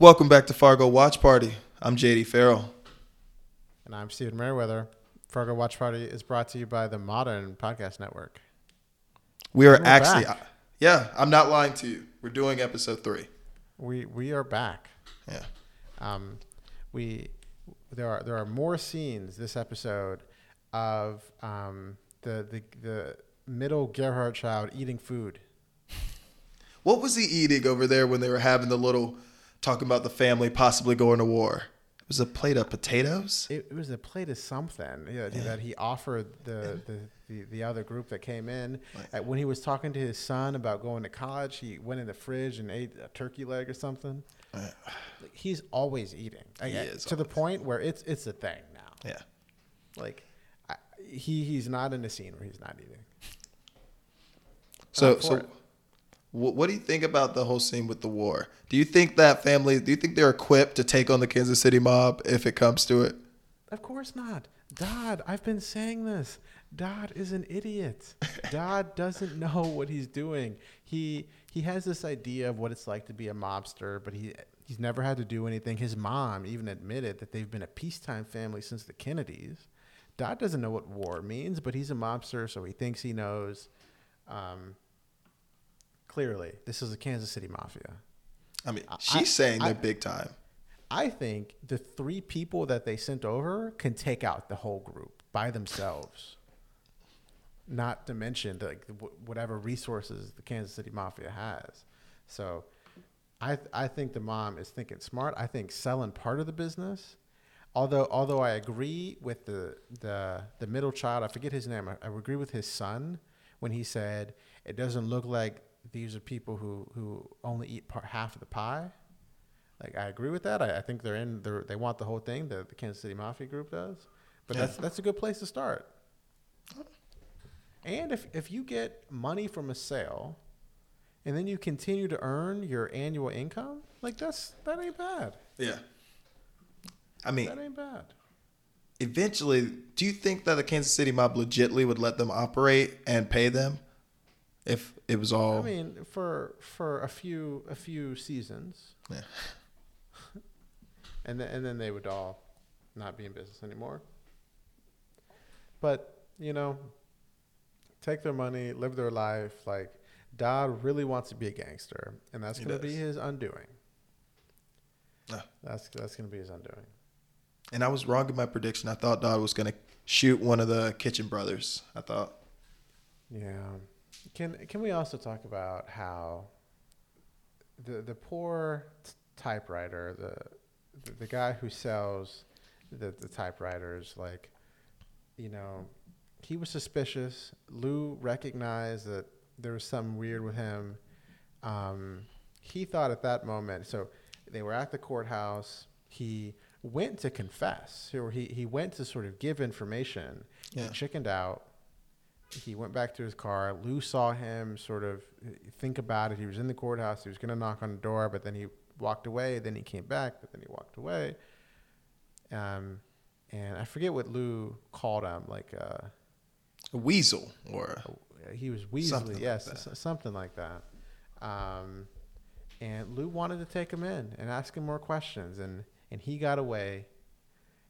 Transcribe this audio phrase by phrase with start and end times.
[0.00, 1.54] Welcome back to Fargo Watch Party.
[1.82, 2.72] I'm JD Farrell.
[3.84, 4.86] And I'm Stephen Merriweather.
[5.26, 8.40] Fargo Watch Party is brought to you by the Modern Podcast Network.
[9.52, 10.46] We are actually, back.
[10.78, 12.06] yeah, I'm not lying to you.
[12.22, 13.26] We're doing episode three.
[13.76, 14.86] We we are back.
[15.26, 15.42] Yeah.
[15.98, 16.38] Um,
[16.92, 17.30] we
[17.92, 20.20] there are there are more scenes this episode
[20.72, 23.16] of um, the the the
[23.48, 25.40] middle Gerhardt child eating food.
[26.84, 29.16] What was he eating over there when they were having the little
[29.60, 31.64] talking about the family possibly going to war?
[32.00, 33.46] It was a plate of potatoes.
[33.50, 37.62] It, it was a plate of something yeah, that he offered the, the, the, the
[37.62, 38.80] other group that came in.
[39.12, 42.06] Uh, when he was talking to his son about going to college, he went in
[42.06, 44.22] the fridge and ate a turkey leg or something.
[44.54, 44.74] Like,
[45.32, 46.44] He's always eating.
[46.62, 48.80] He uh, is to the point where it's it's a thing now.
[49.04, 49.18] Yeah.
[49.96, 50.24] Like
[50.70, 53.04] I, he he's not in a scene where he's not eating.
[54.92, 55.48] So, so, it.
[56.30, 58.48] Wh- what do you think about the whole scene with the war?
[58.68, 59.80] Do you think that family?
[59.80, 62.84] Do you think they're equipped to take on the Kansas City mob if it comes
[62.86, 63.16] to it?
[63.70, 64.48] Of course not.
[64.74, 66.38] Dodd, I've been saying this.
[66.74, 68.14] Dodd is an idiot.
[68.50, 70.56] Dodd doesn't know what he's doing.
[70.84, 74.34] He he has this idea of what it's like to be a mobster, but he
[74.64, 75.78] he's never had to do anything.
[75.78, 79.66] His mom even admitted that they've been a peacetime family since the Kennedys.
[80.18, 83.68] Dodd doesn't know what war means, but he's a mobster, so he thinks he knows.
[84.26, 84.74] Um,
[86.08, 87.94] clearly, this is a Kansas City mafia.
[88.66, 90.30] I mean, I- she's saying they're I- big time.
[90.90, 95.22] I think the three people that they sent over can take out the whole group
[95.32, 96.36] by themselves.
[97.70, 101.84] Not to mention the, wh- whatever resources the Kansas City Mafia has.
[102.26, 102.64] So,
[103.40, 105.34] I I think the mom is thinking smart.
[105.36, 107.16] I think selling part of the business,
[107.74, 111.22] although although I agree with the the the middle child.
[111.22, 111.86] I forget his name.
[111.88, 113.18] I, I agree with his son
[113.60, 114.32] when he said
[114.64, 115.60] it doesn't look like
[115.92, 118.90] these are people who who only eat part, half of the pie.
[119.82, 120.60] Like I agree with that.
[120.60, 121.42] I, I think they're in.
[121.42, 122.48] They're, they want the whole thing.
[122.48, 123.96] The, the Kansas City Mafia group does.
[124.46, 125.88] But that's that's a good place to start.
[127.84, 130.36] And if if you get money from a sale,
[131.24, 135.36] and then you continue to earn your annual income, like that's that ain't bad.
[135.58, 135.76] Yeah.
[137.24, 138.04] I mean, That ain't bad.
[139.00, 139.62] eventually,
[139.96, 143.48] do you think that the Kansas City mob legitly would let them operate and pay
[143.48, 143.80] them
[144.68, 145.58] if it was all?
[145.58, 149.22] I mean, for for a few a few seasons, Yeah.
[151.24, 152.42] and then and then they would all
[152.94, 154.02] not be in business anymore.
[155.80, 156.78] But you know,
[158.02, 159.66] take their money, live their life.
[159.66, 159.92] Like
[160.36, 163.66] Dodd really wants to be a gangster, and that's going to be his undoing.
[165.32, 165.44] Ah.
[165.62, 166.86] That's that's going to be his undoing.
[167.72, 168.88] And I was wrong in my prediction.
[168.88, 169.74] I thought Dodd was going to
[170.06, 171.82] shoot one of the Kitchen brothers.
[171.94, 172.32] I thought.
[173.30, 173.52] Yeah.
[174.34, 176.46] Can can we also talk about how
[177.84, 180.34] the the poor t- typewriter, the,
[181.02, 182.44] the the guy who sells
[182.92, 184.50] the the typewriters, like,
[185.36, 185.86] you know,
[186.42, 187.52] he was suspicious.
[187.70, 189.26] Lou recognized that
[189.58, 190.96] there was something weird with him.
[191.62, 192.20] Um,
[192.60, 193.86] he thought at that moment.
[193.86, 194.08] So
[194.50, 195.86] they were at the courthouse.
[196.08, 200.44] He went to confess, or he he went to sort of give information.
[200.72, 200.84] Yeah.
[200.84, 201.67] He chickened out
[202.50, 203.74] he went back to his car.
[203.82, 205.22] Lou saw him sort of
[205.78, 206.38] think about it.
[206.38, 207.22] He was in the courthouse.
[207.22, 208.66] He was going to knock on the door, but then he
[208.98, 209.58] walked away.
[209.58, 211.36] Then he came back, but then he walked away.
[212.50, 213.00] Um,
[213.52, 215.44] and I forget what Lou called him.
[215.46, 216.08] Like uh,
[216.94, 218.02] A weasel or
[218.54, 219.04] he was Weasley.
[219.08, 220.82] Something yes, s- something like that.
[221.42, 222.06] Um,
[222.80, 226.38] and Lou wanted to take him in and ask him more questions, and and he
[226.38, 227.06] got away.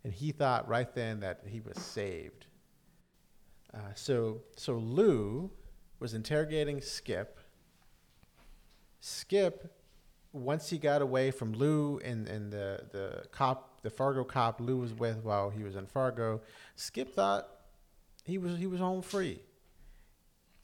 [0.04, 2.46] And he thought right then that he was saved.
[3.72, 5.50] Uh, so so Lou
[6.00, 7.38] was interrogating Skip.
[9.00, 9.72] Skip,
[10.32, 14.78] once he got away from Lou and, and the, the cop, the Fargo cop Lou
[14.78, 16.40] was with while he was in Fargo,
[16.76, 17.48] Skip thought
[18.24, 19.40] he was he was home free.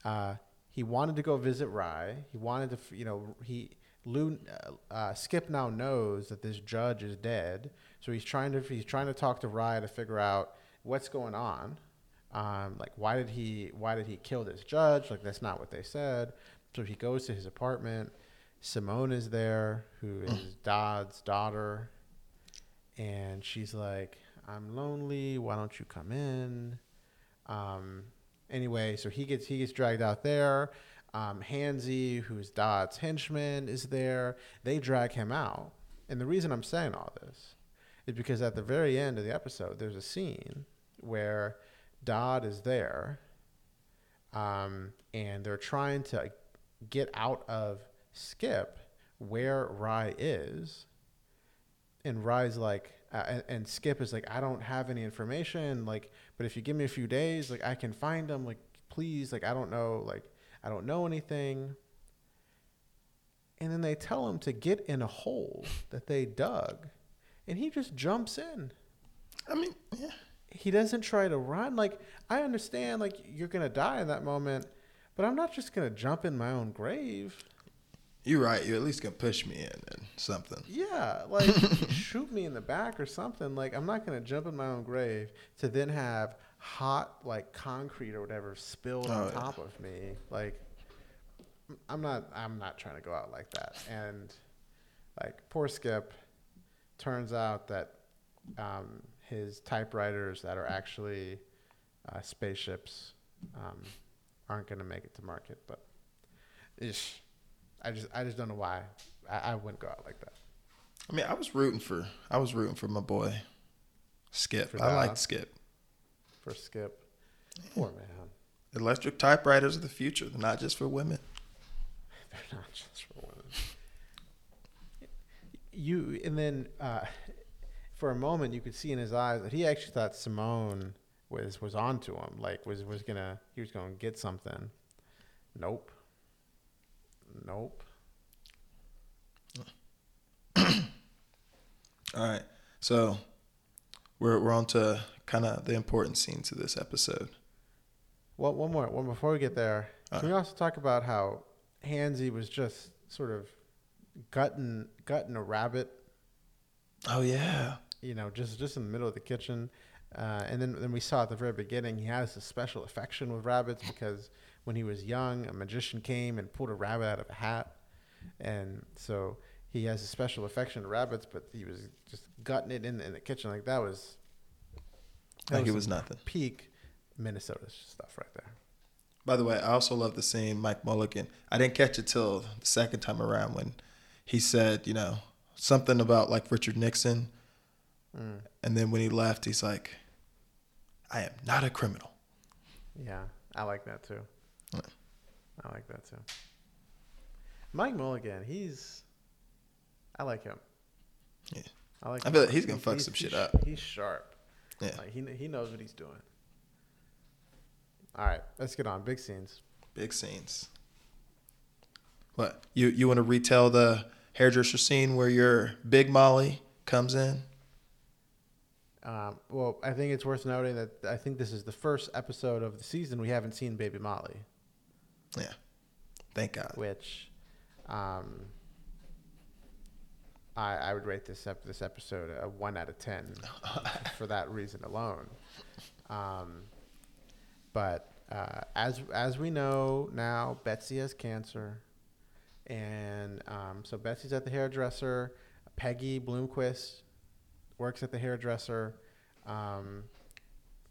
[0.03, 0.35] Uh,
[0.69, 2.17] he wanted to go visit Rye.
[2.31, 3.71] He wanted to, you know, he
[4.05, 8.61] Lou uh, uh, Skip now knows that this judge is dead, so he's trying to
[8.61, 11.77] he's trying to talk to Rye to figure out what's going on.
[12.35, 15.09] Um, like why did he why did he kill this judge?
[15.09, 16.33] Like that's not what they said.
[16.75, 18.11] So he goes to his apartment.
[18.59, 21.89] Simone is there, who is Dodd's daughter,
[22.97, 24.17] and she's like,
[24.47, 25.37] "I'm lonely.
[25.37, 26.77] Why don't you come in?"
[27.45, 28.03] Um,
[28.49, 30.71] anyway, so he gets he gets dragged out there.
[31.13, 34.35] Um, Hanzee, who's Dodd's henchman, is there.
[34.65, 35.71] They drag him out,
[36.09, 37.55] and the reason I'm saying all this
[38.07, 40.65] is because at the very end of the episode, there's a scene
[40.97, 41.55] where
[42.05, 43.19] Dodd is there,
[44.33, 46.31] um, and they're trying to
[46.89, 47.81] get out of
[48.13, 48.79] Skip
[49.17, 50.85] where Rye is,
[52.03, 55.85] and Rye's like, uh, and, and Skip is like, I don't have any information.
[55.85, 58.45] Like, but if you give me a few days, like I can find them.
[58.45, 58.59] Like,
[58.89, 60.23] please, like I don't know, like
[60.63, 61.75] I don't know anything.
[63.59, 66.87] And then they tell him to get in a hole that they dug,
[67.47, 68.71] and he just jumps in.
[69.49, 70.09] I mean, yeah.
[70.55, 71.75] He doesn't try to run.
[71.75, 71.99] Like
[72.29, 74.65] I understand, like you're gonna die in that moment,
[75.15, 77.35] but I'm not just gonna jump in my own grave.
[78.23, 78.65] You're right.
[78.65, 80.63] You at least can push me in and something.
[80.67, 81.49] Yeah, like
[81.89, 83.53] shoot me in the back or something.
[83.55, 88.15] Like I'm not gonna jump in my own grave to then have hot like concrete
[88.15, 89.31] or whatever spilled Oh, on yeah.
[89.39, 90.13] top of me.
[90.31, 90.59] Like
[91.89, 93.75] I'm not I'm not trying to go out like that.
[93.89, 94.33] And
[95.23, 96.13] like poor Skip.
[96.97, 97.91] Turns out that
[98.57, 101.39] um, his typewriters that are actually
[102.11, 103.13] uh, spaceships
[103.55, 103.81] um,
[104.49, 105.59] aren't gonna make it to market.
[105.67, 105.79] But
[106.77, 107.21] ish.
[107.81, 108.81] I just I just don't know why
[109.29, 110.33] I, I wouldn't go out like that.
[111.09, 113.41] I mean, I was rooting for I was rooting for my boy
[114.31, 114.69] Skip.
[114.71, 115.07] For I Doc.
[115.07, 115.55] like Skip.
[116.41, 116.99] for Skip.
[117.73, 118.29] Poor man.
[118.75, 120.25] Electric typewriters are the future.
[120.25, 121.19] They're not just for women.
[122.31, 123.45] They're not just for women.
[125.71, 127.01] You and then uh,
[127.97, 130.93] for a moment you could see in his eyes that he actually thought Simone
[131.29, 132.37] was was onto him.
[132.39, 134.69] Like was was gonna he was gonna get something.
[135.57, 135.91] Nope.
[137.45, 137.83] Nope.
[142.15, 142.43] All right.
[142.79, 143.17] So
[144.19, 147.29] we're we're on to kind of the important scenes of this episode.
[148.37, 148.87] Well, one more.
[148.87, 151.43] One before we get there, can we also talk about how
[151.85, 153.47] Hanzee was just sort of
[154.31, 155.91] gutting gutting a rabbit
[157.07, 157.75] Oh yeah.
[158.05, 159.69] You know, just just in the middle of the kitchen.
[160.15, 163.33] Uh, and then, then we saw at the very beginning he has a special affection
[163.33, 164.29] with rabbits because
[164.63, 167.75] when he was young, a magician came and pulled a rabbit out of a hat,
[168.39, 169.37] and so
[169.73, 171.25] he has a special affection to rabbits.
[171.31, 171.79] But he was
[172.09, 174.15] just gutting it in, in the kitchen like that was
[175.47, 176.17] that Like it some was nothing.
[176.25, 176.71] peak
[177.17, 178.51] Minnesota stuff right there.
[179.25, 181.27] By the way, I also love the scene Mike Mulligan.
[181.51, 183.73] I didn't catch it till the second time around when
[184.23, 185.17] he said, you know,
[185.55, 187.29] something about like Richard Nixon,
[188.17, 188.39] Mm.
[188.63, 189.91] and then when he left, he's like,
[191.11, 192.11] "I am not a criminal."
[193.05, 193.23] Yeah,
[193.55, 194.21] I like that too.
[194.73, 194.81] Yeah.
[195.63, 196.17] I like that too.
[197.73, 199.03] Mike Mulligan, he's,
[200.17, 200.57] I like him.
[201.53, 201.61] Yeah.
[202.03, 202.25] I like.
[202.25, 202.33] I him.
[202.33, 203.51] feel like he's gonna fuck some he's- shit up.
[203.65, 204.35] He's sharp.
[204.81, 204.91] Yeah.
[204.97, 206.21] Like he he knows what he's doing.
[208.17, 209.61] All right, let's get on big scenes.
[209.93, 210.69] Big scenes.
[212.35, 217.43] What you you want to retell the hairdresser scene where your big Molly comes in?
[219.05, 222.63] Um, well, I think it's worth noting that I think this is the first episode
[222.63, 224.37] of the season we haven't seen Baby Molly,
[225.37, 225.53] Yeah.
[226.33, 226.71] Thank God.
[226.75, 227.29] which,
[227.87, 228.47] um,
[230.57, 233.33] I I would rate this ep- this episode a one out of ten
[234.17, 235.29] for that reason alone.
[236.09, 236.63] Um,
[237.73, 241.81] but uh, as as we know now, Betsy has cancer,
[242.67, 245.33] and um, so Betsy's at the hairdresser.
[245.75, 247.01] Peggy Blumquist
[247.77, 248.95] works at the hairdresser.
[249.45, 250.03] Um,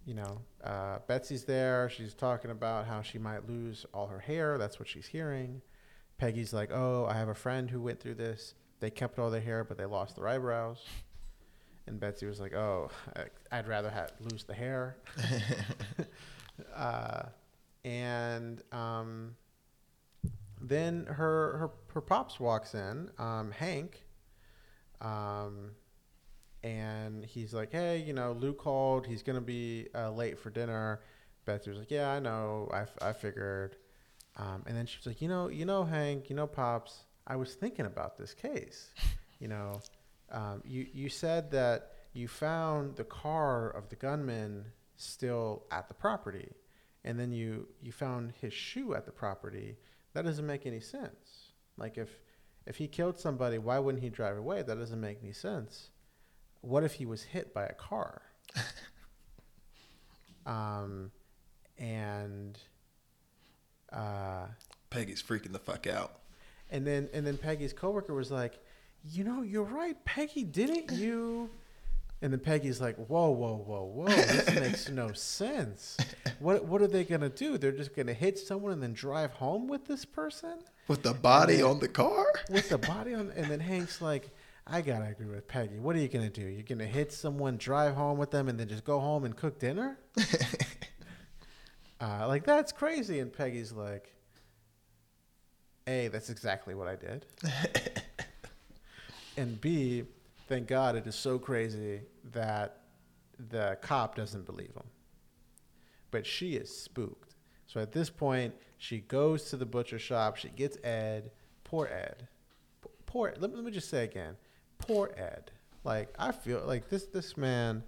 [0.07, 1.89] you know, uh, Betsy's there.
[1.89, 4.59] She's talking about how she might lose all her hair.
[4.59, 5.63] That's what she's hearing.
[6.19, 8.55] Peggy's like, "Oh, I have a friend who went through this.
[8.81, 10.85] They kept all their hair, but they lost their eyebrows."
[11.87, 12.91] And Betsy was like, "Oh,
[13.51, 14.97] I'd rather have lose the hair."
[16.75, 17.23] uh,
[17.85, 19.37] and um,
[20.61, 24.05] then her her her pops walks in, um, Hank,
[25.01, 25.73] um,
[26.65, 29.07] and he's like, "Hey, you know, Lou called.
[29.07, 31.01] He's gonna be uh, late for dinner."
[31.45, 32.69] Betsy was like, "Yeah, I know.
[32.73, 33.77] I, f- I figured."
[34.37, 37.05] Um, and then she was like, "You know, you know, Hank, you know, pops.
[37.27, 38.91] I was thinking about this case.
[39.41, 39.81] You know,
[40.31, 44.65] um, you you said that you found the car of the gunman
[44.97, 46.53] still at the property,
[47.05, 49.77] and then you you found his shoe at the property.
[50.15, 51.51] That doesn't make any sense.
[51.77, 52.21] Like if
[52.65, 54.63] if he killed somebody, why wouldn't he drive away?
[54.63, 55.91] That doesn't make any sense.
[56.65, 58.23] What if he was hit by a car?
[60.47, 61.11] um,
[61.79, 62.59] and
[63.93, 64.47] uh,
[64.91, 66.21] Peggy's freaking the fuck out.
[66.71, 68.59] and then and then Peggy's coworker was like,
[69.05, 70.45] "You know, you're right, Peggy.
[70.45, 71.51] Didn't you?"
[72.23, 74.07] And then Peggy's like, "Whoa, whoa, whoa, whoa!
[74.07, 75.97] This makes no sense.
[76.39, 77.59] What what are they gonna do?
[77.59, 81.57] They're just gonna hit someone and then drive home with this person With the body
[81.57, 81.65] Yeah.
[81.65, 82.27] on the car?
[82.51, 84.31] with the body on?" And then Hank's like,
[84.67, 85.79] "I gotta agree with Peggy.
[85.79, 86.43] What are you gonna do?
[86.43, 89.59] You're gonna hit someone, drive home with them, and then just go home and cook
[89.59, 89.99] dinner?
[92.01, 94.15] uh, like that's crazy." And Peggy's like,
[95.87, 97.27] "A, that's exactly what I did."
[99.37, 100.05] and B,
[100.49, 102.01] thank God it is so crazy
[102.33, 102.81] that
[103.51, 104.87] the cop doesn't believe him.
[106.11, 107.35] But she is spooked.
[107.67, 110.37] So at this point, she goes to the butcher shop.
[110.37, 111.31] She gets Ed.
[111.65, 112.29] Poor Ed.
[113.07, 113.35] Poor.
[113.39, 114.37] Let me, let me just say again.
[114.79, 115.51] Poor Ed.
[115.85, 117.83] Like I feel like this this man.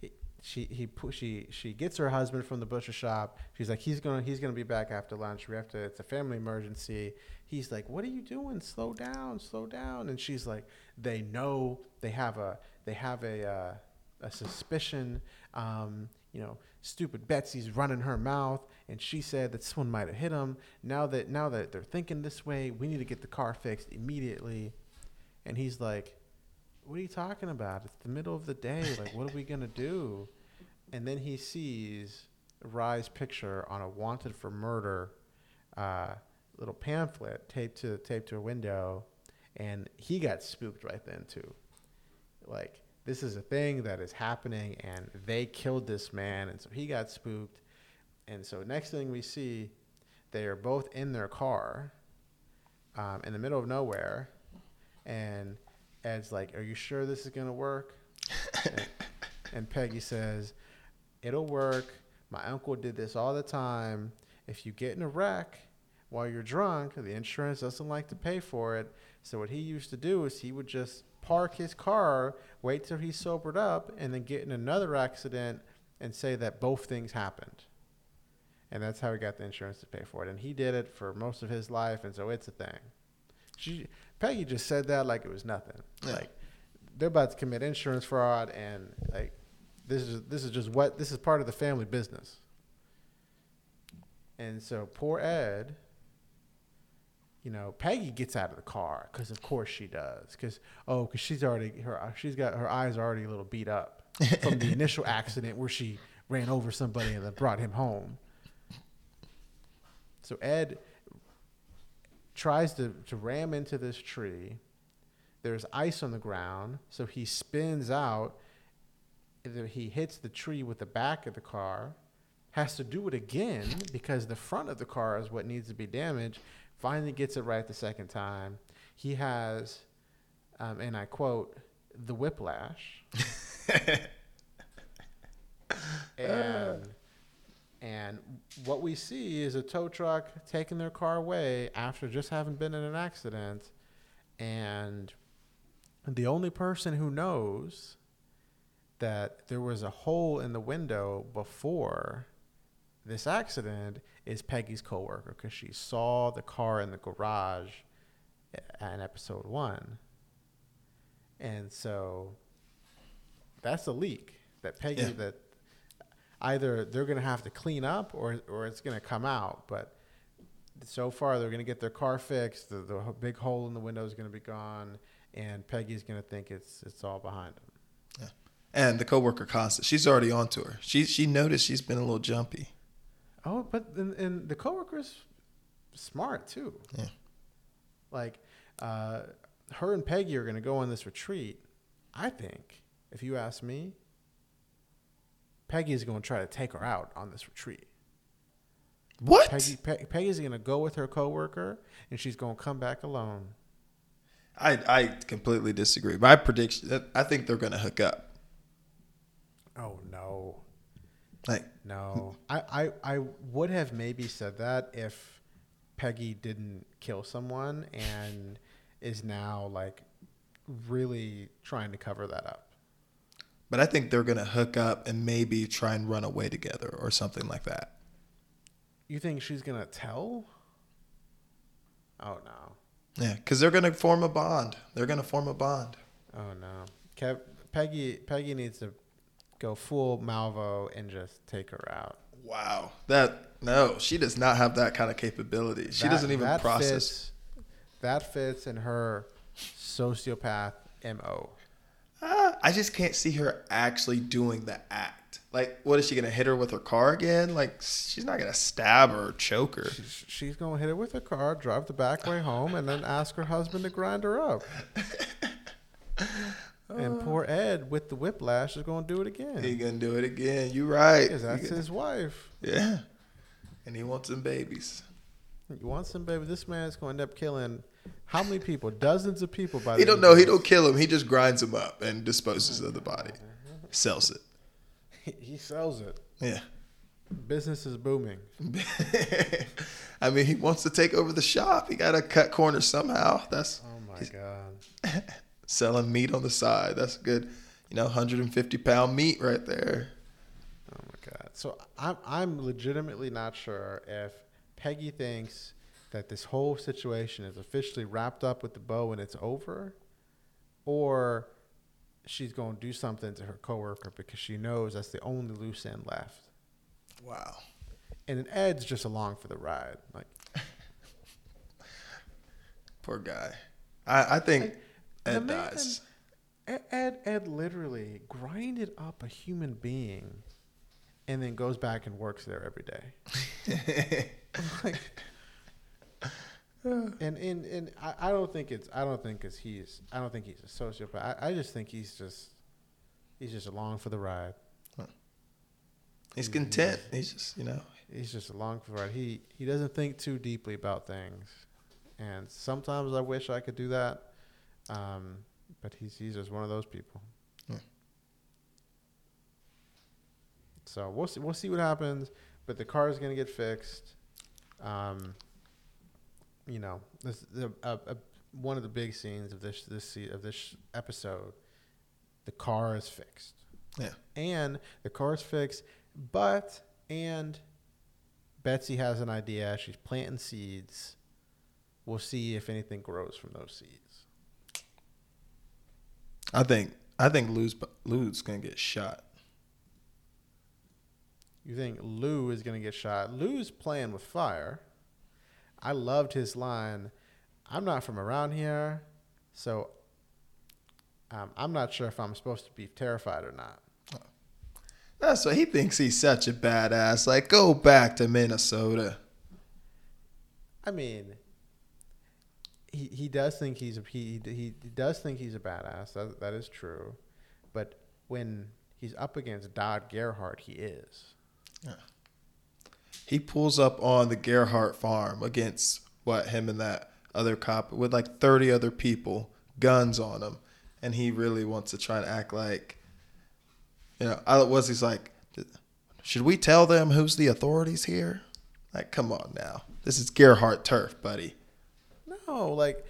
[0.00, 0.12] he-
[0.42, 3.38] She he she she gets her husband from the butcher shop.
[3.54, 5.48] She's like he's gonna he's gonna be back after lunch.
[5.48, 5.78] We have to.
[5.78, 7.14] It's a family emergency.
[7.46, 8.60] He's like, "What are you doing?
[8.60, 13.44] Slow down, slow down." And she's like, "They know they have a they have a
[13.46, 13.74] uh,
[14.20, 15.20] a suspicion.
[15.54, 20.16] Um, you know, stupid Betsy's running her mouth, and she said that someone might have
[20.16, 20.56] hit him.
[20.82, 23.88] Now that now that they're thinking this way, we need to get the car fixed
[23.90, 24.72] immediately."
[25.46, 26.18] And he's like,
[26.84, 27.84] "What are you talking about?
[27.84, 28.82] It's the middle of the day.
[28.98, 30.28] Like, what are we gonna do?"
[30.90, 32.28] And then he sees
[32.64, 35.10] Rye's picture on a wanted for murder
[35.76, 36.14] uh,
[36.58, 39.04] little pamphlet taped to taped to a window,
[39.56, 41.54] and he got spooked right then too.
[42.46, 46.68] Like this is a thing that is happening, and they killed this man, and so
[46.70, 47.60] he got spooked.
[48.26, 49.70] And so next thing we see,
[50.32, 51.94] they are both in their car,
[52.96, 54.28] um, in the middle of nowhere,
[55.08, 55.56] and
[56.04, 57.96] Ed's like, "Are you sure this is gonna work?"
[58.64, 58.86] and,
[59.52, 60.52] and Peggy says,
[61.22, 61.92] "It'll work.
[62.30, 64.12] My uncle did this all the time.
[64.46, 65.58] If you get in a wreck
[66.10, 68.94] while you're drunk, the insurance doesn't like to pay for it.
[69.22, 72.98] So what he used to do is he would just park his car, wait till
[72.98, 75.60] he sobered up, and then get in another accident
[76.00, 77.64] and say that both things happened.
[78.70, 80.28] And that's how he got the insurance to pay for it.
[80.28, 82.78] And he did it for most of his life, and so it's a thing.
[83.56, 83.86] She,
[84.18, 85.80] Peggy just said that like it was nothing.
[86.04, 86.12] Yeah.
[86.12, 86.30] Like
[86.96, 89.32] they're about to commit insurance fraud, and like
[89.86, 92.36] this is this is just what this is part of the family business.
[94.38, 95.74] And so poor Ed,
[97.42, 100.32] you know, Peggy gets out of the car because of course she does.
[100.32, 104.02] Because oh, because she's already her she's got her eyes already a little beat up
[104.42, 105.98] from the initial accident where she
[106.28, 108.18] ran over somebody and then brought him home.
[110.22, 110.78] So Ed
[112.38, 114.56] tries to, to ram into this tree.
[115.42, 118.36] There's ice on the ground, so he spins out.
[119.66, 121.94] He hits the tree with the back of the car,
[122.52, 125.74] has to do it again because the front of the car is what needs to
[125.74, 126.38] be damaged.
[126.76, 128.58] Finally gets it right the second time.
[128.94, 129.80] He has,
[130.60, 131.56] um, and I quote,
[132.06, 133.04] the whiplash.
[133.76, 134.08] and
[138.08, 138.18] and
[138.64, 142.74] what we see is a tow truck taking their car away after just having been
[142.74, 143.70] in an accident.
[144.38, 145.12] And
[146.06, 147.96] the only person who knows
[148.98, 152.26] that there was a hole in the window before
[153.04, 157.70] this accident is Peggy's coworker because she saw the car in the garage
[158.80, 159.98] in episode one.
[161.40, 162.36] And so
[163.62, 165.10] that's a leak that Peggy Yeah.
[165.18, 165.34] that
[166.40, 169.64] either they're going to have to clean up or or it's going to come out.
[169.68, 169.96] But
[170.84, 172.68] so far, they're going to get their car fixed.
[172.70, 174.98] The, the big hole in the window is going to be gone,
[175.34, 177.72] and Peggy's going to think it's it's all behind them.
[178.20, 178.28] Yeah.
[178.74, 180.78] And the coworker Constance, she's already onto her.
[180.80, 182.68] She she noticed she's been a little jumpy.
[183.44, 185.22] Oh, but and, and the coworker's
[185.94, 186.74] smart too.
[186.96, 187.06] Yeah.
[188.10, 188.38] Like,
[188.80, 189.22] uh,
[189.72, 191.62] her and Peggy are going to go on this retreat.
[192.14, 193.92] I think, if you ask me,
[195.68, 197.86] Peggy is going to try to take her out on this retreat.
[199.20, 199.50] What?
[199.50, 203.02] Peggy, Pe- Peggy's going to go with her coworker, and she's going to come back
[203.02, 203.48] alone.
[204.56, 206.16] I I completely disagree.
[206.16, 208.36] My prediction, I think they're going to hook up.
[209.76, 210.62] Oh no,
[211.46, 212.34] Like no!
[212.48, 212.62] I,
[213.04, 213.18] I I
[213.52, 215.40] would have maybe said that if
[215.96, 218.58] Peggy didn't kill someone and
[219.00, 220.02] is now like
[220.88, 222.67] really trying to cover that up.
[223.70, 226.94] But I think they're going to hook up and maybe try and run away together
[226.98, 227.96] or something like that.
[229.08, 230.44] You think she's gonna tell?
[232.20, 232.72] Oh no!
[233.16, 234.76] Yeah, because they're going to form a bond.
[234.94, 235.96] They're going to form a bond.
[236.36, 236.84] Oh no!
[237.16, 237.40] Kev,
[237.72, 238.92] Peggy Peggy needs to
[239.58, 242.18] go full Malvo and just take her out.
[242.44, 242.92] Wow.
[243.08, 245.90] That, no, she does not have that kind of capability.
[245.90, 246.90] She That- doesn't even that process.
[246.90, 247.32] Fits,
[248.00, 250.72] that fits in her sociopath
[251.04, 251.50] mo.
[252.20, 255.40] Ah, I just can't see her actually doing the act.
[255.52, 257.54] Like, what is she going to hit her with her car again?
[257.54, 259.90] Like, she's not going to stab her or choke her.
[259.90, 263.04] She's, she's gonna hit her with her car, drive the back way home, and then
[263.04, 264.62] ask her husband to grind her up.
[266.88, 269.62] and poor Ed with the whiplash is gonna do it again.
[269.62, 270.72] He going to do it again.
[270.72, 271.22] You right.
[271.22, 272.50] because that's gonna- his wife.
[272.60, 272.98] Yeah.
[273.86, 275.02] And he wants some babies.
[275.68, 276.44] He wants some baby?
[276.44, 277.82] This man's gonna end up killing
[278.28, 278.90] How many people?
[278.90, 279.80] Dozens of people.
[279.80, 279.98] By the way.
[280.00, 280.34] He don't know.
[280.34, 280.98] He don't kill him.
[280.98, 283.30] He just grinds him up and disposes of the body,
[283.90, 284.40] sells it.
[285.24, 286.20] He, he sells it.
[286.38, 286.60] Yeah.
[287.46, 288.38] Business is booming.
[290.20, 291.88] I mean, he wants to take over the shop.
[291.88, 293.42] He got to cut corners somehow.
[293.50, 295.24] That's Oh my god.
[295.66, 296.96] selling meat on the side.
[296.96, 297.48] That's good.
[297.90, 300.08] You know, 150 pound meat right there.
[300.92, 301.50] Oh my god.
[301.54, 304.32] So I'm I'm legitimately not sure if
[304.76, 305.72] Peggy thinks
[306.10, 309.94] that this whole situation is officially wrapped up with the bow and it's over,
[310.84, 311.48] or
[312.26, 315.84] she's going to do something to her coworker because she knows that's the only loose
[315.86, 316.48] end left.
[317.24, 317.56] Wow.
[318.26, 319.96] And then Ed's just along for the ride.
[320.14, 320.26] Like
[323.02, 323.52] Poor guy.
[324.06, 324.74] I, I think
[325.24, 326.00] the Ed dies.
[326.66, 330.42] Ed, Ed Ed literally grinded up a human being,
[331.26, 334.30] and then goes back and works there every day.
[334.84, 335.00] like,
[336.84, 340.32] and and and I, I don't think it's I don't think it's he's I don't
[340.32, 341.38] think he's a sociopath.
[341.40, 342.50] I, I just think he's just
[343.38, 344.54] he's just along for the ride.
[346.34, 347.00] He's content.
[347.10, 347.80] He's just, you know,
[348.12, 349.10] He's just along for the ride.
[349.10, 351.66] He he doesn't think too deeply about things,
[352.18, 354.32] and sometimes I wish I could do that.
[354.88, 355.38] Um,
[355.82, 357.20] but he's he's just one of those people.
[360.88, 362.30] So we'll see we'll see what happens.
[362.66, 364.14] But the car is gonna get fixed.
[364.82, 365.34] Um,
[366.68, 368.14] you know, this the uh, uh,
[368.52, 371.54] one of the big scenes of this this of this episode.
[372.44, 373.58] The car is fixed
[373.98, 374.10] yeah.
[374.36, 375.82] and the car is fixed.
[376.32, 377.58] But and
[378.62, 379.76] Betsy has an idea.
[379.78, 381.16] She's planting seeds.
[382.06, 384.24] We'll see if anything grows from those seeds.
[386.52, 389.24] I think I think Lou's Lou's gonna get shot.
[391.64, 393.34] You think Lou is going to get shot?
[393.34, 394.80] Lou's playing with fire.
[395.82, 397.10] I loved his line.
[397.70, 399.02] I'm not from around here,
[399.52, 399.90] so
[401.30, 403.80] um, I'm not sure if I'm supposed to be terrified or not.
[405.20, 407.26] That's why he thinks he's such a badass.
[407.26, 409.18] Like, go back to Minnesota.
[410.84, 411.34] I mean,
[412.92, 416.12] he he does think he's a he he, does think he's a badass.
[416.14, 417.14] That that is true,
[417.72, 417.98] but
[418.28, 418.68] when
[419.00, 421.34] he's up against Dodd Gerhardt, he is.
[423.28, 428.10] He pulls up on the Gerhardt farm against what him and that other cop with
[428.10, 430.56] like 30 other people, guns on him,
[431.02, 432.96] and he really wants to try and act like,
[434.18, 435.30] you know, I was he's like,
[436.22, 438.40] should we tell them who's the authorities here?
[438.94, 441.54] Like, come on now, this is Gerhardt turf, buddy.
[442.46, 443.04] No, like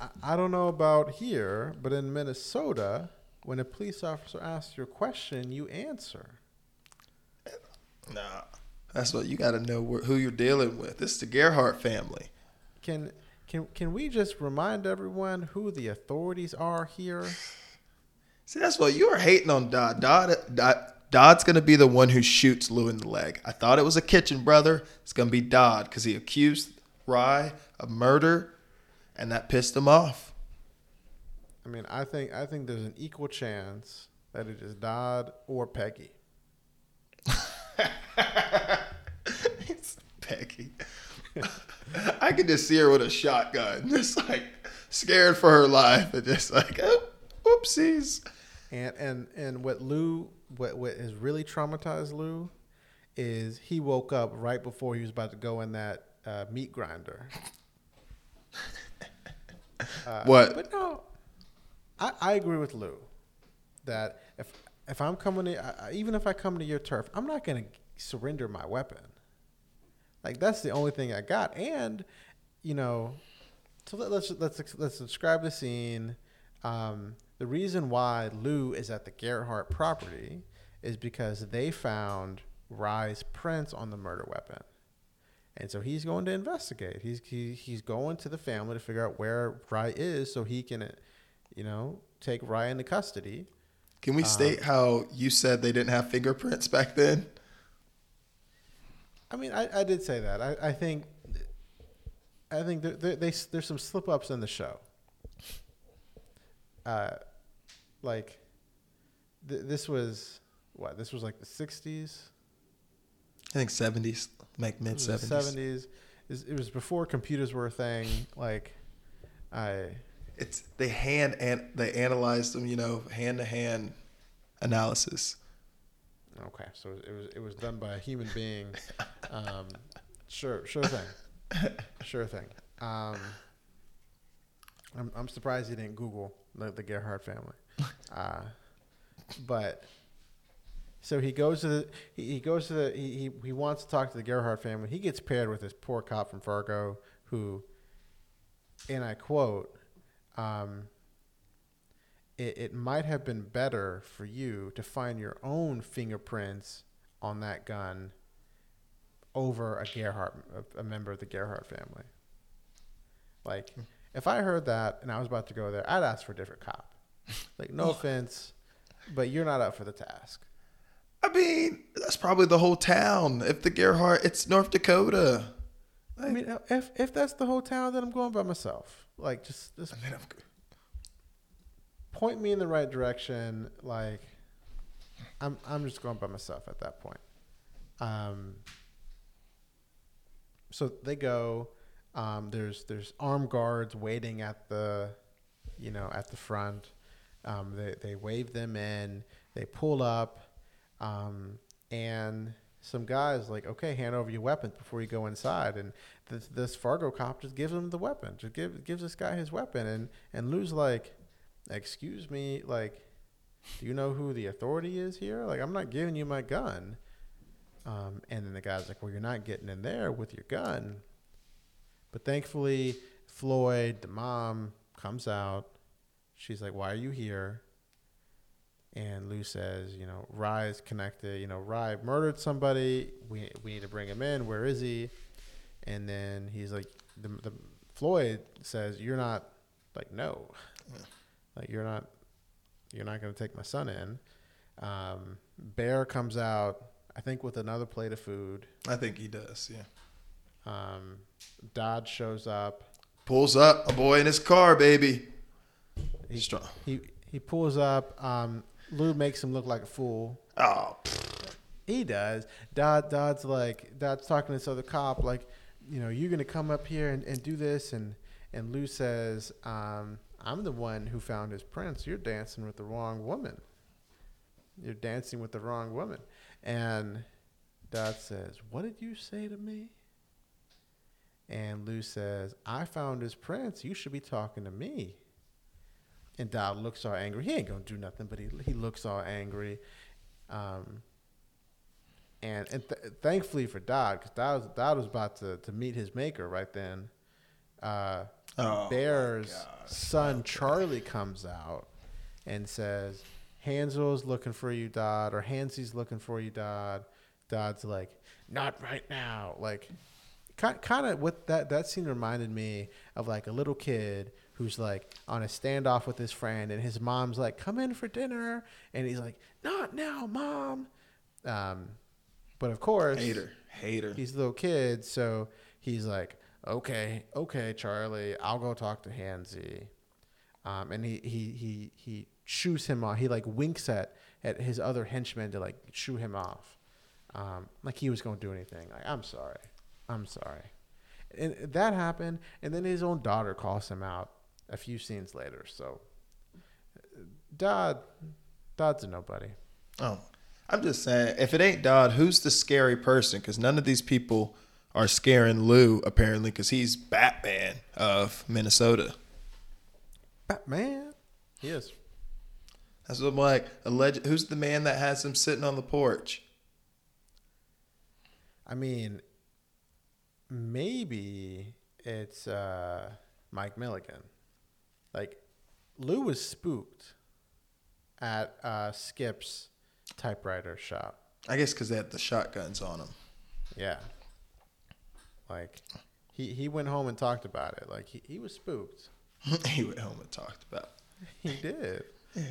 [0.00, 3.10] I, I don't know about here, but in Minnesota,
[3.42, 6.40] when a police officer asks you a question, you answer.
[8.14, 8.44] Nah,
[8.92, 10.98] that's what you got to know who you're dealing with.
[10.98, 12.26] This is the Gerhardt family.
[12.82, 13.12] Can
[13.46, 17.26] can can we just remind everyone who the authorities are here?
[18.46, 20.00] See, that's what you were hating on Dodd.
[20.00, 23.40] Dodd, Dodd Dodd's gonna be the one who shoots Lou in the leg.
[23.44, 24.84] I thought it was a kitchen brother.
[25.02, 26.72] It's gonna be Dodd because he accused
[27.06, 28.54] Rye of murder,
[29.16, 30.32] and that pissed him off.
[31.64, 35.66] I mean, I think I think there's an equal chance that it is Dodd or
[35.66, 36.10] Peggy.
[39.68, 40.70] It's Peggy.
[42.20, 44.42] I could just see her with a shotgun, just like
[44.90, 47.02] scared for her life, and just like, oh,
[47.44, 48.26] whoopsies.
[48.70, 52.50] And and and what Lou what what has really traumatized Lou
[53.16, 56.72] is he woke up right before he was about to go in that uh, meat
[56.72, 57.28] grinder.
[60.06, 60.54] Uh, What?
[60.54, 61.02] But no,
[62.00, 62.96] I, I agree with Lou
[63.84, 64.52] that if
[64.88, 67.70] if I'm coming to even if I come to your turf, I'm not going to
[67.96, 68.98] surrender my weapon.
[70.24, 72.04] Like that's the only thing I got, and
[72.62, 73.14] you know,
[73.86, 76.16] so let, let's let's let's describe the scene.
[76.64, 80.42] Um, the reason why Lou is at the Gerhardt property
[80.82, 84.62] is because they found Rye's prints on the murder weapon.
[85.56, 87.02] And so he's going to investigate.
[87.02, 90.62] He's he, he's going to the family to figure out where Rye is, so he
[90.62, 90.92] can,
[91.54, 93.46] you know, take Rye into custody.
[94.00, 97.26] Can we state how you said they didn't have fingerprints back then?
[99.30, 100.40] I mean, I, I did say that.
[100.40, 101.04] I, I think,
[102.50, 104.78] I think there, there, they, there's some slip ups in the show.
[106.86, 107.10] Uh,
[108.02, 108.38] like,
[109.48, 110.40] th- this was
[110.72, 110.96] what?
[110.96, 112.28] This was like the '60s,
[113.50, 115.86] I think seventies, like mid seventies.
[116.30, 116.46] '70s.
[116.48, 118.08] It was before computers were a thing.
[118.36, 118.72] Like,
[119.52, 119.88] I.
[120.38, 123.92] It's they hand and they analyzed them, you know, hand to hand
[124.62, 125.36] analysis.
[126.46, 128.68] Okay, so it was it was done by a human being.
[129.30, 129.66] Um,
[130.28, 131.70] sure, sure thing,
[132.02, 132.46] sure thing.
[132.80, 133.16] Um,
[134.96, 137.56] I'm, I'm surprised he didn't Google the, the Gerhardt family.
[138.12, 138.40] Uh,
[139.46, 139.84] but
[141.00, 143.90] so he goes to the he, he goes to the he, he he wants to
[143.90, 144.88] talk to the Gerhardt family.
[144.88, 147.62] He gets paired with this poor cop from Fargo who,
[148.88, 149.77] and I quote,
[150.38, 150.84] um,
[152.38, 156.84] it, it might have been better for you to find your own fingerprints
[157.20, 158.12] on that gun
[159.34, 162.04] over a Gerhardt, a, a member of the Gerhardt family.
[163.44, 163.70] Like,
[164.14, 166.36] if I heard that and I was about to go there, I'd ask for a
[166.36, 166.94] different cop.
[167.58, 168.52] Like, no offense,
[169.14, 170.44] but you're not up for the task.
[171.20, 173.42] I mean, that's probably the whole town.
[173.44, 175.46] If the Gerhardt, it's North Dakota.
[176.20, 179.07] I mean, if if that's the whole town, then I'm going by myself.
[179.18, 180.42] Like, just just I mean, I'm good.
[182.12, 183.70] point me in the right direction.
[183.82, 184.22] Like,
[185.40, 187.20] I'm I'm just going by myself at that point.
[188.00, 188.54] Um.
[190.70, 191.68] So they go.
[192.14, 195.10] Um, there's there's armed guards waiting at the,
[195.78, 196.88] you know, at the front.
[197.44, 199.24] Um, they they wave them in.
[199.54, 200.40] They pull up,
[201.00, 201.58] um,
[201.90, 205.76] and some guys like, okay, hand over your weapons before you go inside.
[205.76, 205.92] And
[206.28, 208.34] this this Fargo cop just gives him the weapon.
[208.36, 209.86] Just give gives this guy his weapon.
[209.86, 211.14] And and Lou's like,
[211.70, 213.00] excuse me, like,
[213.80, 215.44] do you know who the authority is here?
[215.44, 216.96] Like, I'm not giving you my gun.
[217.86, 220.96] Um, and then the guy's like, well, you're not getting in there with your gun.
[222.12, 225.66] But thankfully, Floyd, the mom, comes out.
[226.34, 227.62] She's like, why are you here?
[228.94, 231.40] And Lou says, you know, Rye's connected.
[231.40, 233.10] You know, Rye murdered somebody.
[233.28, 234.46] We, we need to bring him in.
[234.46, 235.10] Where is he?
[235.88, 237.52] And then he's like, the, the
[237.94, 239.48] Floyd says, you're not,
[239.96, 240.50] like, no.
[241.56, 242.04] Like, you're not,
[242.92, 244.18] you're not going to take my son in.
[244.86, 246.84] Um, Bear comes out,
[247.16, 248.66] I think, with another plate of food.
[248.86, 249.70] I think he does.
[249.74, 249.82] Yeah.
[250.70, 251.16] Um,
[251.72, 252.92] Dodd shows up.
[253.24, 255.26] Pulls up a boy in his car, baby.
[256.30, 256.68] He's Strong.
[256.84, 257.00] he,
[257.32, 258.22] he pulls up.
[258.22, 260.38] Um, Lou makes him look like a fool.
[260.58, 260.98] Oh.
[261.86, 262.46] He does.
[262.74, 265.48] Dodd Dodd's like Dodd's talking to this other cop like,
[265.88, 268.14] you know, you're gonna come up here and, and do this and
[268.52, 272.06] and Lou says, um, I'm the one who found his prints.
[272.06, 273.60] You're dancing with the wrong woman.
[274.82, 276.18] You're dancing with the wrong woman.
[276.62, 277.24] And
[277.90, 279.88] Dodd says, What did you say to me?
[281.48, 283.84] And Lou says, I found his prints.
[283.84, 285.16] You should be talking to me.
[286.38, 287.44] And Dodd looks all angry.
[287.44, 289.78] He ain't gonna do nothing, but he he looks all angry.
[290.48, 291.02] Um,
[292.42, 295.94] and and th- thankfully for Dodd, because Dodd was, Dodd was about to, to meet
[295.94, 297.08] his maker right then.
[297.82, 298.24] Uh,
[298.60, 299.54] Oh, Bear's
[299.86, 301.86] son Charlie comes out
[302.44, 303.22] and says,
[303.60, 307.04] "Hansel's looking for you, Dodd," or "Hanzee's looking for you, Dodd."
[307.48, 308.10] Dodd's like,
[308.48, 309.88] "Not right now." Like,
[310.56, 315.14] kind of what that that scene reminded me of, like a little kid who's like
[315.28, 319.06] on a standoff with his friend, and his mom's like, "Come in for dinner," and
[319.06, 320.88] he's like, "Not now, mom."
[321.44, 321.90] Um,
[322.58, 324.12] but of course, hater, hater.
[324.14, 325.48] he's a little kid, so
[325.80, 329.88] he's like, okay, okay, Charlie, I'll go talk to Hanzee.
[330.64, 333.18] Um, and he, he, he, he shoos him off.
[333.18, 336.76] He like winks at, at his other henchmen to like shoo him off.
[337.34, 338.88] Um, like he was going to do anything.
[338.90, 339.60] Like, I'm sorry.
[340.08, 340.72] I'm sorry.
[341.36, 342.38] And that happened.
[342.62, 344.30] And then his own daughter calls him out
[344.68, 345.64] a few scenes later.
[345.66, 346.00] So
[347.56, 347.98] Dodd,
[348.76, 349.48] Dodd's a nobody.
[350.00, 350.20] Oh,
[350.70, 353.40] I'm just saying, if it ain't Dodd, who's the scary person?
[353.40, 354.54] Because none of these people
[354.94, 359.14] are scaring Lou, apparently, because he's Batman of Minnesota.
[360.46, 361.14] Batman.
[361.60, 361.90] Yes.
[363.06, 363.66] That's what I'm like.
[363.86, 366.42] Alleged, who's the man that has him sitting on the porch?
[368.66, 369.22] I mean,
[370.50, 373.12] maybe it's uh,
[373.50, 374.22] Mike Milligan.
[375.14, 375.40] Like,
[375.98, 377.14] Lou was spooked
[378.20, 379.70] at uh, Skip's
[380.16, 381.18] typewriter shop.
[381.48, 383.08] I guess because they had the shotguns on them.
[383.76, 383.98] Yeah.
[385.48, 385.76] Like,
[386.34, 387.88] he, he went home and talked about it.
[387.88, 389.08] Like, he, he was spooked.
[389.68, 390.90] he went home and talked about.
[391.42, 392.04] He did.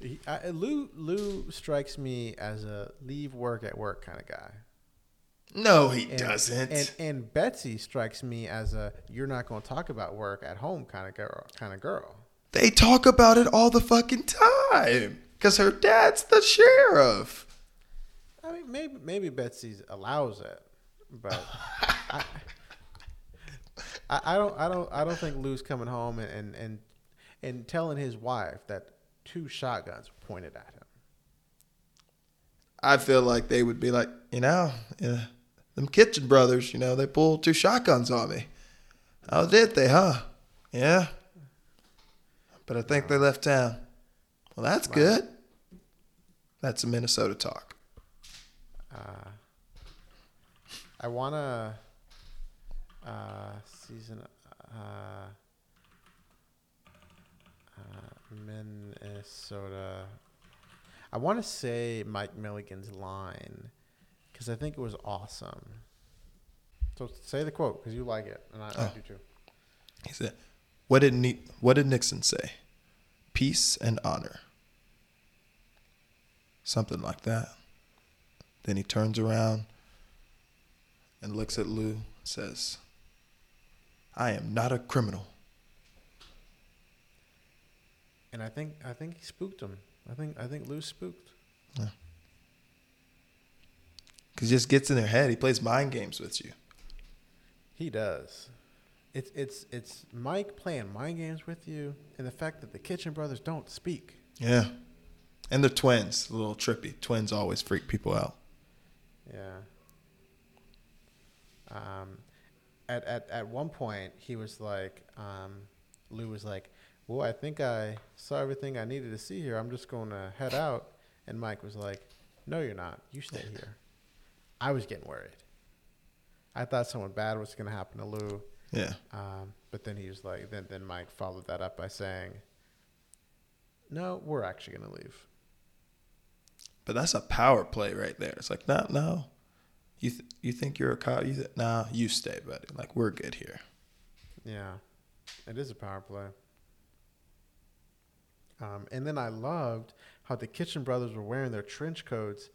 [0.00, 4.50] he, I, Lou Lou strikes me as a leave work at work kind of guy.
[5.54, 6.72] No, he And, doesn't.
[6.72, 10.56] And and Betsy strikes me as a you're not going to talk about work at
[10.58, 11.46] home kind of girl.
[11.58, 12.16] Kind of girl.
[12.52, 17.46] they talk about it all the fucking time because her dad's the sheriff.
[18.42, 20.60] I mean, maybe maybe Betsy allows it,
[21.10, 21.40] but
[22.10, 22.22] I,
[24.10, 26.78] I, I don't I don't I don't think Lou's coming home and, and and
[27.42, 28.88] and telling his wife that
[29.24, 30.84] two shotguns were pointed at him.
[32.82, 35.24] I feel like they would be like, you know, yeah,
[35.74, 38.46] them Kitchen brothers, you know, they pulled two shotguns on me.
[39.30, 40.22] How did they, huh?
[40.72, 41.08] Yeah.
[42.66, 43.76] But I think they left town.
[44.58, 44.94] Well, that's Wow.
[44.96, 45.28] good.
[46.62, 47.76] That's a Minnesota talk.
[48.92, 49.30] Uh,
[51.00, 51.78] I wanna
[53.06, 53.52] uh,
[53.86, 54.26] season
[54.74, 55.28] uh,
[57.78, 57.80] uh,
[58.32, 60.06] Minnesota.
[61.12, 63.70] I want to say Mike Milligan's line
[64.32, 65.70] because I think it was awesome.
[66.98, 68.92] So say the quote because you like it and I, I Oh.
[68.92, 69.20] do too.
[70.04, 70.34] He said,
[70.88, 71.14] "What did
[71.60, 72.54] What did Nixon say?
[73.34, 74.40] Peace and honor.
[76.68, 77.56] Something like that."
[78.64, 79.64] Then he turns around
[81.22, 82.76] and looks at Lou and says,
[84.14, 85.26] "I am not a criminal."
[88.34, 89.78] And I think I think he spooked him.
[90.10, 91.30] I think I think Lou spooked.
[91.78, 91.88] Yeah.
[94.34, 95.30] Because he just gets in their head.
[95.30, 96.52] He plays mind games with you.
[97.76, 98.50] He does.
[99.14, 103.14] It's it's it's Mike playing mind games with you, and the fact that the Kitchen
[103.14, 104.16] Brothers don't speak.
[104.36, 104.68] Yeah.
[105.50, 106.28] And they're twins.
[106.30, 107.00] A little trippy.
[107.00, 108.36] Twins always freak people out.
[109.32, 109.56] Yeah.
[111.70, 112.18] Um,
[112.88, 115.62] at at at one point he was like, um,
[116.10, 116.70] Lou was like,
[117.06, 119.56] "Well, I think I saw everything I needed to see here.
[119.56, 120.92] I'm just going to head out."
[121.26, 122.00] And Mike was like,
[122.46, 123.00] "No, you're not.
[123.12, 123.76] You stay here."
[124.60, 125.36] I was getting worried.
[126.54, 128.42] I thought something bad was going to happen to Lou.
[128.72, 128.94] Yeah.
[129.12, 132.32] Um, but then he was like, then then Mike followed that up by saying,
[133.90, 135.27] "No, we're actually going to leave."
[136.84, 138.34] But that's a power play right there.
[138.36, 139.24] It's like, no, no.
[140.00, 141.26] You th- you think you're a cop?
[141.26, 142.68] You th- nah, you stay, buddy.
[142.74, 143.60] Like we're good here.
[144.44, 144.74] Yeah,
[145.46, 146.26] it is a power play.
[148.60, 152.48] Um, and then I loved how the Kitchen Brothers were wearing their trench coats,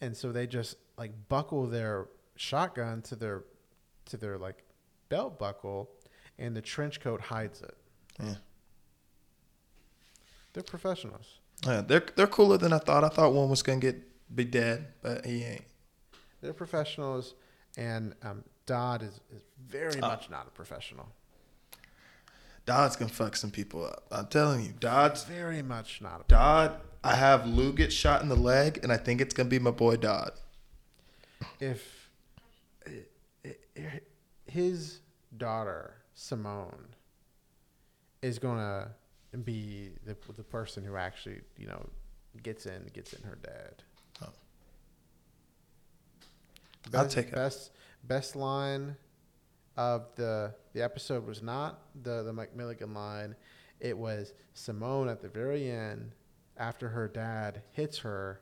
[0.00, 3.44] and so they just like buckle their shotgun to their
[4.06, 4.62] to their like
[5.08, 5.90] belt buckle,
[6.38, 7.76] and the trench coat hides it.
[8.22, 8.34] Yeah.
[10.52, 11.40] They're professionals.
[11.64, 13.04] Yeah, they're they're cooler than I thought.
[13.04, 13.96] I thought one was gonna get
[14.34, 15.64] be dead, but he ain't.
[16.42, 17.34] They're professionals,
[17.76, 21.08] and um, Dodd is, is very Uh, much not a professional.
[22.66, 24.04] Dodd's gonna fuck some people up.
[24.10, 26.80] I'm telling you, Dodd's Very much not a Dodd.
[27.04, 29.70] I have Lou get shot in the leg, and I think it's gonna be my
[29.70, 30.32] boy Dodd.
[31.60, 32.10] if
[34.46, 35.00] his
[35.36, 36.88] daughter Simone
[38.22, 38.90] is gonna
[39.44, 41.86] be the the person who actually you know
[42.42, 43.82] gets in gets in her dad.
[44.22, 44.28] Oh.
[46.90, 47.34] Best, I'll take it.
[47.34, 47.70] best
[48.04, 48.96] best line
[49.76, 53.34] of the the episode was not the the Mike Milligan line.
[53.80, 56.12] It was Simone at the very end
[56.56, 58.40] after her dad hits her,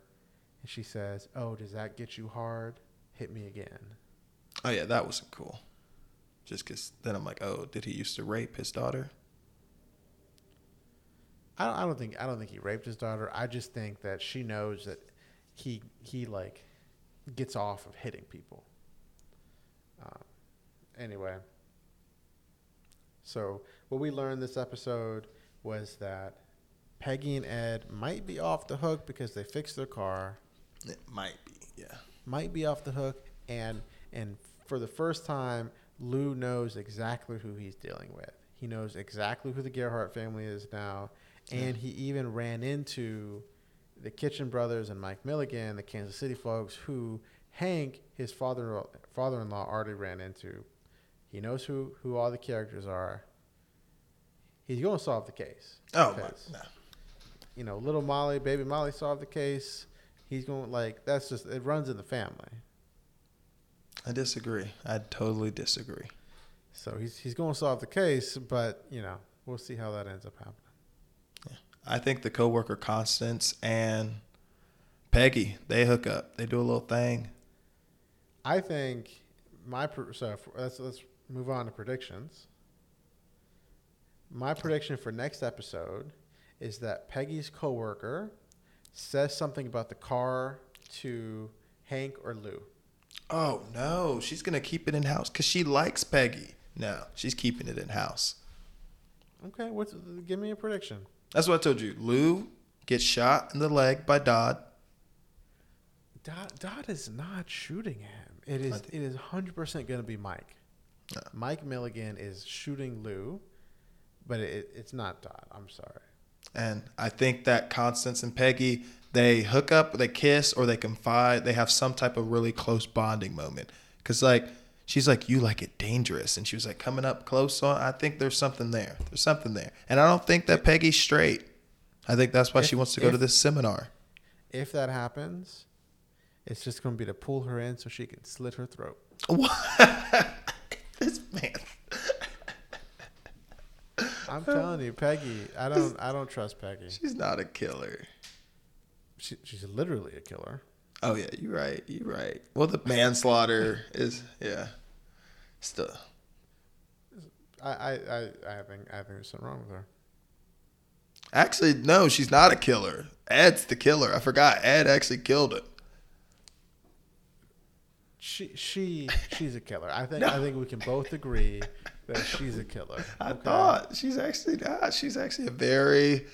[0.62, 2.78] and she says, "Oh, does that get you hard?
[3.14, 3.96] Hit me again."
[4.64, 5.61] Oh yeah, that wasn't cool.
[6.44, 9.11] Just because then I'm like, oh, did he used to rape his daughter?
[11.59, 13.31] I don't, I don't think I don't think he raped his daughter.
[13.33, 14.99] I just think that she knows that
[15.55, 16.64] he he like
[17.37, 18.64] gets off of hitting people.
[20.03, 20.23] Um,
[20.99, 21.37] anyway,
[23.23, 25.29] so what we learned this episode
[25.62, 26.38] was that
[26.99, 30.38] Peggy and Ed might be off the hook because they fixed their car.
[30.87, 31.97] It might be, yeah.
[32.27, 33.81] Might be off the hook, and
[34.12, 34.37] and
[34.67, 38.31] for the first time, Lou knows exactly who he's dealing with.
[38.57, 41.11] He knows exactly who the Gerhardt family is now,
[41.52, 43.42] and he even ran into
[44.00, 48.83] the Kitchen brothers and Mike Milligan, the Kansas City folks, who Hank, his father
[49.14, 50.64] father-in-law, already ran into.
[51.30, 53.24] He knows who who all the characters are.
[54.66, 55.76] He's going to solve the case.
[55.94, 56.64] Oh my, no.
[57.54, 59.87] You know, little Molly, baby Molly solved the case.
[60.28, 62.50] He's going like that's just it runs in the family.
[64.07, 64.66] I disagree.
[64.85, 66.09] I totally disagree.
[66.72, 70.07] So he's he's going to solve the case, but you know we'll see how that
[70.07, 70.63] ends up happening.
[71.87, 74.16] I think the coworker Constance and
[75.11, 76.37] Peggy they hook up.
[76.37, 77.31] They do a little thing.
[78.44, 79.23] I think
[79.66, 82.47] my so let's let's move on to predictions.
[84.31, 86.12] My prediction for next episode
[86.59, 88.33] is that Peggy's coworker
[88.92, 90.59] says something about the car
[91.01, 91.51] to
[91.85, 92.62] Hank or Lou.
[93.31, 96.55] Oh no, she's gonna keep it in house because she likes Peggy.
[96.77, 98.37] No, she's keeping it in house.
[99.47, 99.94] Okay, what's
[100.27, 101.07] give me a prediction?
[101.35, 101.97] That's what I told you.
[101.99, 102.49] Lou
[102.87, 104.57] gets shot in the leg by Dodd.
[106.23, 108.40] Dodd, Dot is not shooting him.
[108.47, 110.57] It is it is hundred percent going to be Mike.
[111.14, 111.20] No.
[111.35, 113.40] Mike Milligan is shooting Lou,
[114.27, 115.44] but it, it's not Dodd.
[115.53, 116.01] I'm sorry.
[116.55, 121.44] And I think that Constance and Peggy, they hook up, they kiss, or they confide.
[121.44, 123.70] They have some type of really close bonding moment.
[123.99, 124.47] Because, like,
[124.87, 127.81] she's like, "You like it dangerous," and she was like coming up close on.
[127.81, 128.97] I think there's something there.
[129.11, 131.47] There's something there, and I don't think that Peggy's straight.
[132.07, 133.88] I think that's why If- she wants to go to this seminar.
[134.51, 135.64] If that happens,
[136.47, 138.97] it's just going to be to pull her in so she can slit her throat.
[139.27, 139.51] What
[140.99, 141.53] this man.
[144.29, 145.47] I'm telling you, Peggy.
[145.59, 145.97] I don't.
[146.01, 146.88] I don't trust Peggy.
[146.90, 148.05] She's not a killer.
[149.18, 150.62] She, she's literally a killer.
[151.05, 151.83] Oh yeah, you're right.
[151.87, 152.40] You're right.
[152.55, 154.69] Well, the manslaughter is yeah.
[155.61, 155.90] Still,
[157.62, 158.21] I, I, I,
[158.59, 159.87] I think I think there's something wrong with her.
[161.33, 163.09] actually, no, she's not a killer.
[163.29, 164.14] Ed's the killer.
[164.14, 164.59] I forgot.
[164.62, 165.64] Ed actually killed it.
[168.19, 169.90] She she she's a killer.
[169.93, 171.61] I think I think we can both agree
[172.07, 173.05] that she's a killer.
[173.21, 173.40] I okay?
[173.43, 174.95] thought she's actually not.
[174.95, 176.27] She's actually a very,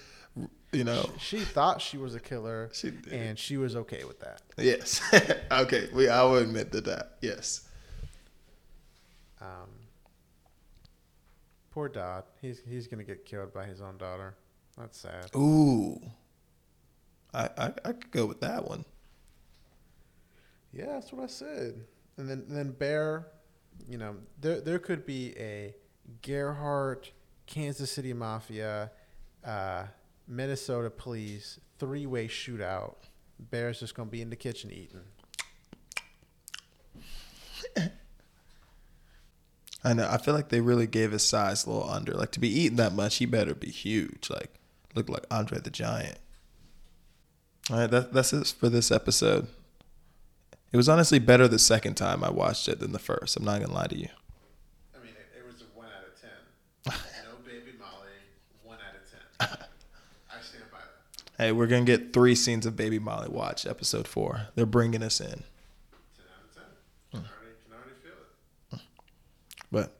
[0.73, 1.09] you know.
[1.19, 4.43] she thought she was a killer, She and she was okay with that.
[4.57, 5.01] Yes.
[5.51, 5.89] okay.
[5.93, 6.09] We.
[6.09, 7.17] I will admit to that.
[7.21, 7.69] Yes.
[9.41, 9.69] Um,
[11.71, 12.25] poor Dodd.
[12.41, 14.35] He's he's gonna get killed by his own daughter.
[14.77, 15.31] That's sad.
[15.37, 16.01] Ooh.
[17.33, 18.85] I, I I could go with that one.
[20.73, 21.85] Yeah, that's what I said.
[22.17, 23.27] And then and then Bear,
[23.89, 25.75] you know, there there could be a
[26.23, 27.13] Gerhardt,
[27.47, 28.91] Kansas City Mafia,
[29.45, 29.85] uh,
[30.31, 32.95] Minnesota Police three way shootout.
[33.51, 35.03] Bear's just gonna be in the kitchen eating.
[39.85, 40.09] I know.
[40.11, 42.13] I feel like they really gave his size a little under.
[42.13, 44.31] Like to be eating that much, he better be huge.
[44.31, 44.55] Like
[44.95, 46.19] look like Andre the Giant.
[47.71, 49.47] All right, that, that's it for this episode.
[50.73, 53.37] It was honestly better the second time I watched it than the first.
[53.37, 54.09] I'm not gonna lie to you.
[54.95, 56.31] I mean, it, it was a one out of ten.
[57.25, 58.11] No baby Molly,
[58.63, 59.67] one out of ten.
[60.31, 61.30] I stand by that.
[61.41, 64.49] Hey, we're gonna get three scenes of Baby Molly watch episode four.
[64.55, 65.43] They're bringing us in,
[68.03, 68.13] feel
[68.75, 68.81] it.
[69.73, 69.97] but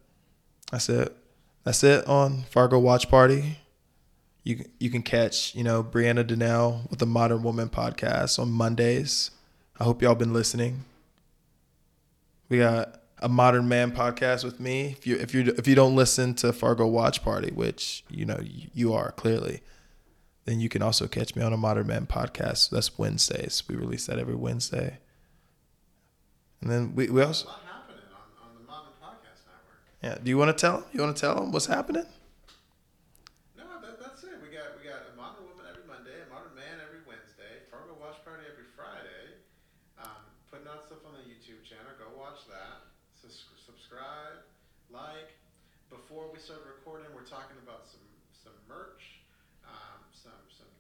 [0.71, 1.17] that's it.
[1.65, 3.57] That's it on Fargo Watch Party.
[4.45, 8.51] You can- you can catch you know Brianna Donnell with the Modern Woman podcast on
[8.51, 9.31] Mondays.
[9.79, 10.85] I hope y'all been listening.
[12.51, 14.89] We got a Modern Man podcast with me.
[14.99, 18.41] If you if you if you don't listen to Fargo Watch Party, which you know
[18.43, 19.63] you are clearly,
[20.45, 22.71] then you can also catch me on a Modern Man podcast.
[22.71, 23.63] That's Wednesdays.
[23.69, 24.99] We release that every Wednesday.
[26.61, 29.81] And then we, we also A lot happening on, on the Modern Podcast Network.
[30.03, 30.17] yeah.
[30.23, 30.85] Do you want to tell?
[30.93, 32.05] You want to tell them what's happening?
[33.57, 34.37] No, that, that's it.
[34.45, 37.97] We got we got a modern woman every Monday, a modern man every Wednesday, Fargo
[37.97, 39.41] Watch Party every Friday.
[40.01, 40.21] Um,
[40.53, 41.93] putting out stuff on the YouTube channel.
[41.97, 42.89] Go watch that.
[43.21, 44.45] Sus- subscribe,
[44.93, 45.37] like.
[45.91, 49.19] Before we start recording, we're talking about some some merch,
[49.67, 50.71] um, some some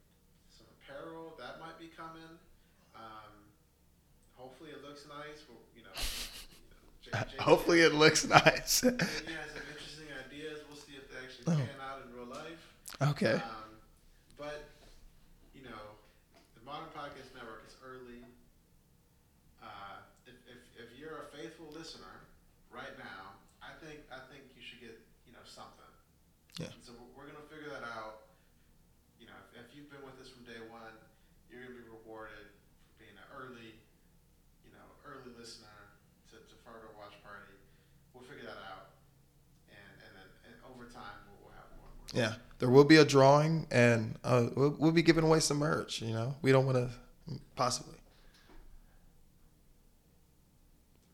[0.55, 2.27] some apparel that might be coming.
[2.95, 3.33] Um,
[4.35, 5.45] hopefully, it looks nice.
[5.49, 8.83] We'll, you know, you know J- J- Hopefully, it looks nice.
[8.83, 10.61] Maybe has some interesting ideas.
[10.69, 11.57] We'll see if they actually Oh.
[11.57, 12.61] pan out in real life.
[13.15, 13.39] okay.
[13.41, 13.71] Um,
[14.37, 14.69] but
[15.55, 15.97] you know,
[16.59, 18.21] the Modern Podcast Network is early.
[19.63, 22.25] Uh, if, if, if you're a faithful listener
[22.73, 24.97] right now, I think I think you should get
[25.29, 25.89] you know something.
[26.59, 26.73] Yeah.
[26.85, 28.29] So we're- we're gonna figure that out.
[29.21, 30.97] You know, if, if you've been with us from day one,
[31.53, 32.49] you're gonna be rewarded
[32.89, 33.77] for being an early,
[34.65, 35.93] you know, early listener
[36.33, 37.53] to, to Fargo Watch Party.
[38.17, 38.97] We'll figure that out,
[39.69, 42.00] and and then and over time we'll, we'll have more and more.
[42.13, 46.03] Yeah, there will be a drawing, and uh, we'll, we'll be giving away some merch.
[46.03, 46.91] You know, we don't want to
[47.55, 47.95] possibly.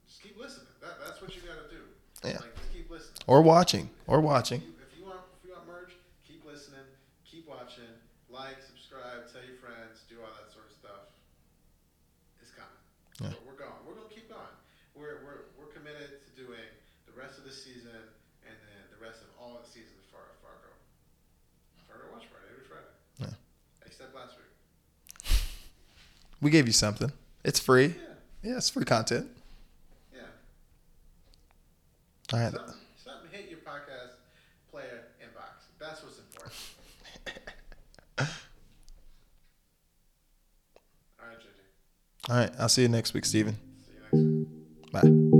[0.08, 0.66] Just keep listening.
[0.80, 1.82] That, that's what you got to do.
[2.24, 2.40] Yeah.
[2.40, 3.20] Like, just keep listening.
[3.26, 4.62] Or watching, or watching.
[4.62, 5.92] If you, if you want, if you want merch,
[6.26, 6.86] keep listening,
[7.28, 7.92] keep watching,
[8.32, 11.12] like, subscribe, tell your friends, do all that sort of stuff.
[12.40, 12.80] It's coming.
[13.20, 13.36] Yeah.
[13.44, 13.76] We're, we're going.
[13.84, 14.54] We're going to keep going.
[14.96, 16.64] We're, we're, we're committed to doing
[17.04, 18.00] the rest of the season
[18.48, 20.72] and then the rest of all the seasons for Fargo.
[21.84, 22.94] Fargo Watch Party every Friday.
[23.20, 23.34] Yeah.
[23.84, 24.48] Except last week.
[26.40, 27.10] We gave you something.
[27.44, 27.86] It's free.
[27.86, 27.92] Yeah.
[28.50, 29.28] Yeah, it's free content.
[30.14, 30.20] Yeah.
[32.32, 32.52] All right.
[32.52, 32.74] Something,
[33.04, 34.12] something hit your podcast
[34.70, 35.64] player inbox.
[35.78, 36.54] That's what's important.
[41.20, 42.30] All right, JJ.
[42.30, 42.50] All right.
[42.58, 43.54] I'll see you next week, Steven.
[43.86, 44.92] See you next week.
[45.32, 45.35] Bye.